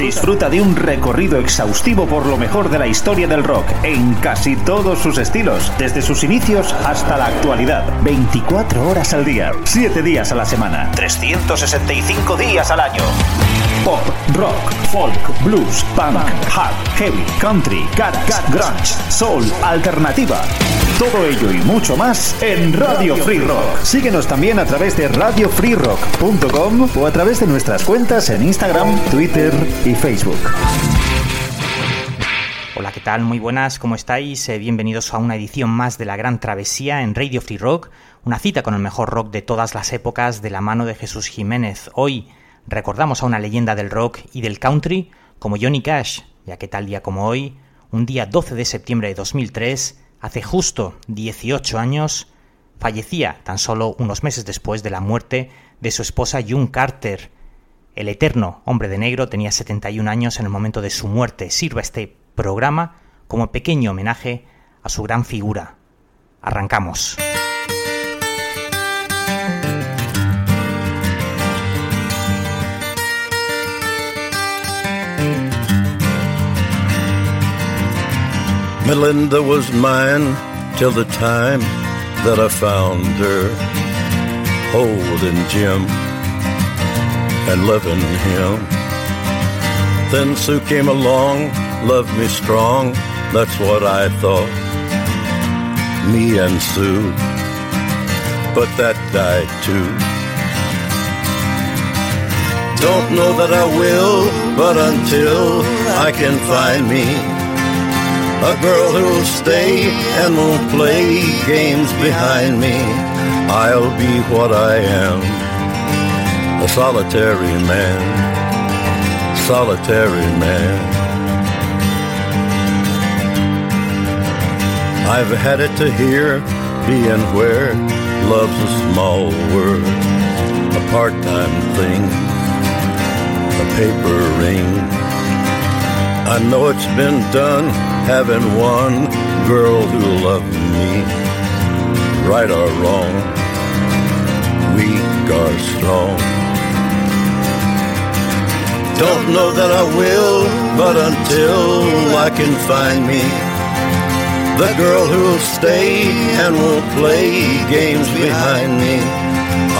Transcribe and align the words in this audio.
Disfruta 0.00 0.48
de 0.48 0.62
un 0.62 0.76
recorrido 0.76 1.38
exhaustivo 1.38 2.06
por 2.06 2.24
lo 2.24 2.38
mejor 2.38 2.70
de 2.70 2.78
la 2.78 2.86
historia 2.86 3.28
del 3.28 3.44
rock 3.44 3.66
en 3.82 4.14
casi 4.14 4.56
todos 4.56 4.98
sus 4.98 5.18
estilos, 5.18 5.70
desde 5.76 6.00
sus 6.00 6.24
inicios 6.24 6.72
hasta 6.72 7.18
la 7.18 7.26
actualidad. 7.26 7.84
24 8.02 8.88
horas 8.88 9.12
al 9.12 9.26
día, 9.26 9.52
7 9.64 10.02
días 10.02 10.32
a 10.32 10.36
la 10.36 10.46
semana, 10.46 10.90
365 10.96 12.36
días 12.38 12.70
al 12.70 12.80
año. 12.80 13.02
Pop, 13.84 14.00
rock, 14.34 14.72
folk, 14.92 15.42
blues, 15.42 15.82
punk, 15.96 16.18
hard, 16.54 16.74
heavy, 16.98 17.24
country, 17.40 17.86
garage, 17.96 18.30
grunge, 18.52 18.92
soul, 19.10 19.42
alternativa. 19.62 20.42
Todo 20.98 21.24
ello 21.24 21.50
y 21.50 21.58
mucho 21.64 21.96
más 21.96 22.36
en 22.42 22.74
Radio 22.74 23.16
Free 23.16 23.38
Rock. 23.38 23.82
Síguenos 23.82 24.26
también 24.26 24.58
a 24.58 24.66
través 24.66 24.98
de 24.98 25.08
radiofreerock.com 25.08 26.90
o 26.94 27.06
a 27.06 27.10
través 27.10 27.40
de 27.40 27.46
nuestras 27.46 27.82
cuentas 27.82 28.28
en 28.28 28.42
Instagram, 28.42 28.98
Twitter 29.10 29.54
y 29.86 29.94
Facebook. 29.94 30.38
Hola, 32.76 32.92
¿qué 32.92 33.00
tal? 33.00 33.22
Muy 33.22 33.38
buenas, 33.38 33.78
¿cómo 33.78 33.94
estáis? 33.94 34.46
Eh, 34.50 34.58
bienvenidos 34.58 35.14
a 35.14 35.18
una 35.18 35.36
edición 35.36 35.70
más 35.70 35.96
de 35.96 36.04
la 36.04 36.16
Gran 36.16 36.38
Travesía 36.38 37.00
en 37.00 37.14
Radio 37.14 37.40
Free 37.40 37.56
Rock, 37.56 37.90
una 38.24 38.38
cita 38.38 38.62
con 38.62 38.74
el 38.74 38.80
mejor 38.80 39.08
rock 39.08 39.30
de 39.30 39.40
todas 39.40 39.74
las 39.74 39.90
épocas 39.94 40.42
de 40.42 40.50
la 40.50 40.60
mano 40.60 40.84
de 40.84 40.94
Jesús 40.94 41.28
Jiménez. 41.28 41.90
Hoy 41.94 42.28
recordamos 42.70 43.22
a 43.22 43.26
una 43.26 43.38
leyenda 43.38 43.74
del 43.74 43.90
rock 43.90 44.20
y 44.32 44.40
del 44.40 44.58
country 44.58 45.10
como 45.38 45.56
Johnny 45.60 45.82
Cash, 45.82 46.20
ya 46.46 46.56
que 46.56 46.68
tal 46.68 46.86
día 46.86 47.02
como 47.02 47.26
hoy, 47.26 47.56
un 47.90 48.06
día 48.06 48.26
12 48.26 48.54
de 48.54 48.64
septiembre 48.64 49.08
de 49.08 49.14
2003, 49.14 50.00
hace 50.20 50.42
justo 50.42 50.94
18 51.08 51.78
años, 51.78 52.28
fallecía 52.78 53.40
tan 53.44 53.58
solo 53.58 53.96
unos 53.98 54.22
meses 54.22 54.44
después 54.44 54.82
de 54.82 54.90
la 54.90 55.00
muerte 55.00 55.50
de 55.80 55.90
su 55.90 56.02
esposa 56.02 56.40
June 56.46 56.70
Carter. 56.70 57.30
El 57.96 58.08
eterno 58.08 58.62
hombre 58.64 58.88
de 58.88 58.98
negro 58.98 59.28
tenía 59.28 59.50
71 59.50 60.08
años 60.08 60.38
en 60.38 60.46
el 60.46 60.50
momento 60.50 60.80
de 60.80 60.90
su 60.90 61.08
muerte. 61.08 61.50
Sirva 61.50 61.80
este 61.80 62.16
programa 62.34 62.96
como 63.26 63.50
pequeño 63.50 63.90
homenaje 63.90 64.44
a 64.82 64.88
su 64.88 65.02
gran 65.02 65.24
figura. 65.24 65.76
Arrancamos. 66.40 67.16
Melinda 78.90 79.40
was 79.40 79.70
mine 79.70 80.34
till 80.76 80.90
the 80.90 81.04
time 81.04 81.60
that 82.26 82.40
I 82.40 82.48
found 82.48 83.06
her 83.22 83.46
holding 84.74 85.38
Jim 85.48 85.86
and 87.50 87.68
loving 87.68 88.02
him. 88.26 88.58
Then 90.10 90.34
Sue 90.34 90.58
came 90.72 90.88
along, 90.88 91.52
loved 91.86 92.12
me 92.18 92.26
strong, 92.26 92.92
that's 93.32 93.56
what 93.60 93.84
I 93.84 94.08
thought. 94.18 94.50
Me 96.12 96.38
and 96.38 96.60
Sue, 96.60 97.12
but 98.56 98.68
that 98.74 98.98
died 99.14 99.50
too. 99.66 99.86
Don't 102.84 103.14
know 103.14 103.32
that 103.38 103.52
I 103.54 103.66
will, 103.78 104.26
but 104.56 104.76
until 104.76 105.62
I 106.06 106.10
can 106.10 106.36
find 106.50 106.88
me 106.88 107.40
a 108.42 108.56
girl 108.62 108.90
who'll 108.92 109.24
stay 109.24 109.90
and 110.24 110.34
won't 110.34 110.70
play 110.70 111.20
games 111.46 111.92
behind 112.00 112.58
me. 112.58 112.72
I'll 113.52 113.90
be 113.98 114.20
what 114.32 114.50
I 114.50 114.76
am, 114.76 115.20
a 116.62 116.68
solitary 116.68 117.54
man, 117.68 118.00
solitary 119.46 120.26
man. 120.40 120.72
I've 125.06 125.36
had 125.36 125.60
it 125.60 125.76
to 125.76 125.92
hear, 125.92 126.38
be 126.88 127.08
and 127.12 127.22
where 127.36 127.74
love's 128.30 128.56
a 128.56 128.70
small 128.92 129.28
word, 129.54 129.84
a 130.80 130.82
part-time 130.90 131.54
thing, 131.76 132.02
a 133.60 133.66
paper 133.76 134.18
ring. 134.40 134.68
I 136.26 136.38
know 136.48 136.68
it's 136.68 136.86
been 136.96 137.20
done 137.32 137.99
having 138.10 138.42
one 138.58 139.06
girl 139.46 139.82
who 139.86 140.02
loved 140.26 140.52
me, 140.74 140.90
right 142.26 142.50
or 142.50 142.66
wrong, 142.82 143.14
weak 144.74 145.26
or 145.30 145.52
strong. 145.70 146.18
Don't 148.98 149.26
know 149.30 149.52
that 149.52 149.70
I 149.70 149.84
will, 149.94 150.42
but 150.74 150.96
until 150.98 151.70
I 152.26 152.28
can 152.34 152.52
find 152.66 153.06
me 153.06 153.22
the 154.58 154.74
girl 154.82 155.06
who'll 155.06 155.38
stay 155.38 156.10
and 156.42 156.56
won't 156.56 156.88
play 156.98 157.30
games 157.70 158.08
behind 158.10 158.72
me, 158.84 158.98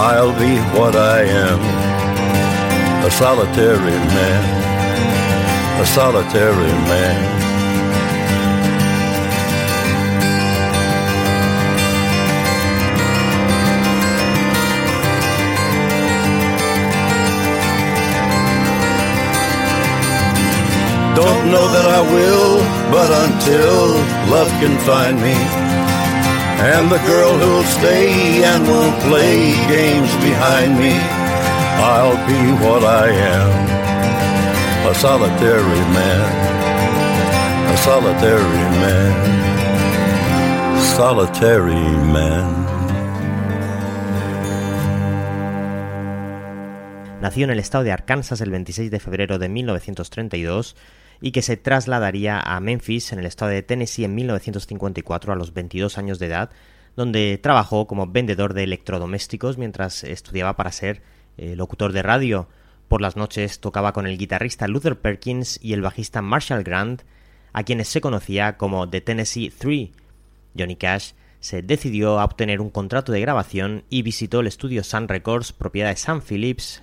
I'll 0.09 0.37
be 0.39 0.55
what 0.79 0.95
I 0.95 1.23
am, 1.51 1.61
a 3.05 3.11
solitary 3.11 3.99
man, 4.15 5.83
a 5.83 5.87
solitary 5.87 6.73
man. 6.95 7.50
Know 21.51 21.67
that 21.75 21.87
I 21.99 22.01
will, 22.15 22.63
but 22.95 23.11
until 23.27 23.99
love 24.31 24.51
can 24.63 24.79
find 24.87 25.17
me, 25.19 25.35
and 26.73 26.91
the 26.91 27.03
girl 27.11 27.35
who'll 27.41 27.71
stay 27.79 28.45
and 28.45 28.63
won't 28.67 28.97
play 29.11 29.53
games 29.67 30.13
behind 30.23 30.79
me, 30.79 30.95
I'll 31.83 32.21
be 32.31 32.41
what 32.63 32.83
I 32.85 33.11
am. 33.11 33.51
A 34.91 34.95
solitary 34.95 35.83
man, 35.99 36.27
a 37.75 37.77
solitary 37.79 38.65
man, 38.83 39.13
solitary 40.97 41.87
man. 42.15 42.61
Nació 47.21 47.45
en 47.45 47.51
el 47.51 47.59
estado 47.59 47.85
de 47.85 47.93
Arkansas 47.93 48.41
el 48.41 48.51
26 48.51 48.91
de 48.91 48.99
febrero 48.99 49.39
de 49.39 49.51
1932 49.51 50.75
y 51.21 51.33
que 51.33 51.43
se 51.43 51.57
trasladaría 51.57 52.41
a 52.41 52.59
Memphis, 52.61 53.13
en 53.13 53.19
el 53.19 53.27
estado 53.27 53.51
de 53.51 53.63
Tennessee, 53.63 54.05
en 54.05 54.15
1954 54.15 55.33
a 55.33 55.37
los 55.37 55.53
22 55.53 55.99
años 55.99 56.19
de 56.19 56.27
edad, 56.27 56.51
donde 56.97 57.39
trabajó 57.39 57.87
como 57.87 58.07
vendedor 58.07 58.55
de 58.55 58.65
electrodomésticos 58.65 59.59
mientras 59.59 60.05
estudiaba 60.05 60.57
para 60.57 60.73
ser 60.73 61.03
eh, 61.37 61.55
locutor 61.57 61.93
de 61.93 62.03
radio. 62.03 62.49
Por 62.89 63.01
las 63.01 63.17
noches 63.17 63.61
tocaba 63.61 63.93
con 63.93 64.07
el 64.07 64.19
guitarrista 64.19 64.67
Luther 64.67 64.99
Perkins 64.99 65.59
y 65.63 65.75
el 65.75 65.83
bajista 65.83 66.23
Marshall 66.23 66.65
Grant, 66.65 67.03
a 67.53 67.63
quienes 67.63 67.89
se 67.89 68.01
conocía 68.01 68.57
como 68.57 68.89
The 68.89 69.01
Tennessee 69.01 69.51
Three. 69.51 69.93
Johnny 70.59 70.77
Cash 70.77 71.13
se 71.39 71.63
decidió 71.63 72.19
a 72.19 72.25
obtener 72.25 72.61
un 72.61 72.71
contrato 72.71 73.13
de 73.13 73.21
grabación 73.21 73.85
y 73.89 74.03
visitó 74.03 74.41
el 74.41 74.47
estudio 74.47 74.85
Sun 74.85 75.09
Records, 75.09 75.53
propiedad 75.53 75.91
de 75.91 75.97
Sam 75.97 76.21
Phillips, 76.21 76.83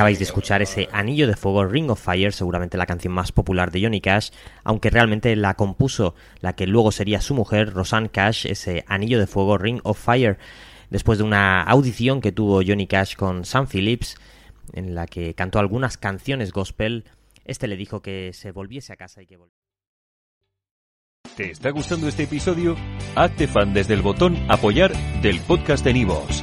Acabáis 0.00 0.18
de 0.18 0.24
escuchar 0.24 0.62
ese 0.62 0.88
Anillo 0.92 1.26
de 1.26 1.36
Fuego, 1.36 1.66
Ring 1.66 1.90
of 1.90 2.02
Fire, 2.02 2.32
seguramente 2.32 2.78
la 2.78 2.86
canción 2.86 3.12
más 3.12 3.32
popular 3.32 3.70
de 3.70 3.82
Johnny 3.82 4.00
Cash, 4.00 4.30
aunque 4.64 4.88
realmente 4.88 5.36
la 5.36 5.52
compuso 5.56 6.14
la 6.40 6.54
que 6.54 6.66
luego 6.66 6.90
sería 6.90 7.20
su 7.20 7.34
mujer, 7.34 7.74
Rosanne 7.74 8.08
Cash, 8.08 8.46
ese 8.46 8.82
Anillo 8.88 9.18
de 9.18 9.26
Fuego, 9.26 9.58
Ring 9.58 9.80
of 9.82 10.02
Fire, 10.02 10.38
después 10.88 11.18
de 11.18 11.24
una 11.24 11.62
audición 11.62 12.22
que 12.22 12.32
tuvo 12.32 12.62
Johnny 12.66 12.86
Cash 12.86 13.14
con 13.14 13.44
Sam 13.44 13.66
Phillips, 13.70 14.16
en 14.72 14.94
la 14.94 15.06
que 15.06 15.34
cantó 15.34 15.58
algunas 15.58 15.98
canciones 15.98 16.50
gospel, 16.50 17.04
este 17.44 17.68
le 17.68 17.76
dijo 17.76 18.00
que 18.00 18.30
se 18.32 18.52
volviese 18.52 18.94
a 18.94 18.96
casa 18.96 19.20
y 19.20 19.26
que 19.26 19.36
volviese. 19.36 19.60
¿Te 21.36 21.50
está 21.50 21.68
gustando 21.72 22.08
este 22.08 22.22
episodio? 22.22 22.74
Hazte 23.16 23.46
fan 23.46 23.74
desde 23.74 23.92
el 23.92 24.00
botón 24.00 24.38
Apoyar 24.48 24.96
del 25.20 25.40
podcast 25.40 25.84
de 25.84 25.92
Nivos. 25.92 26.42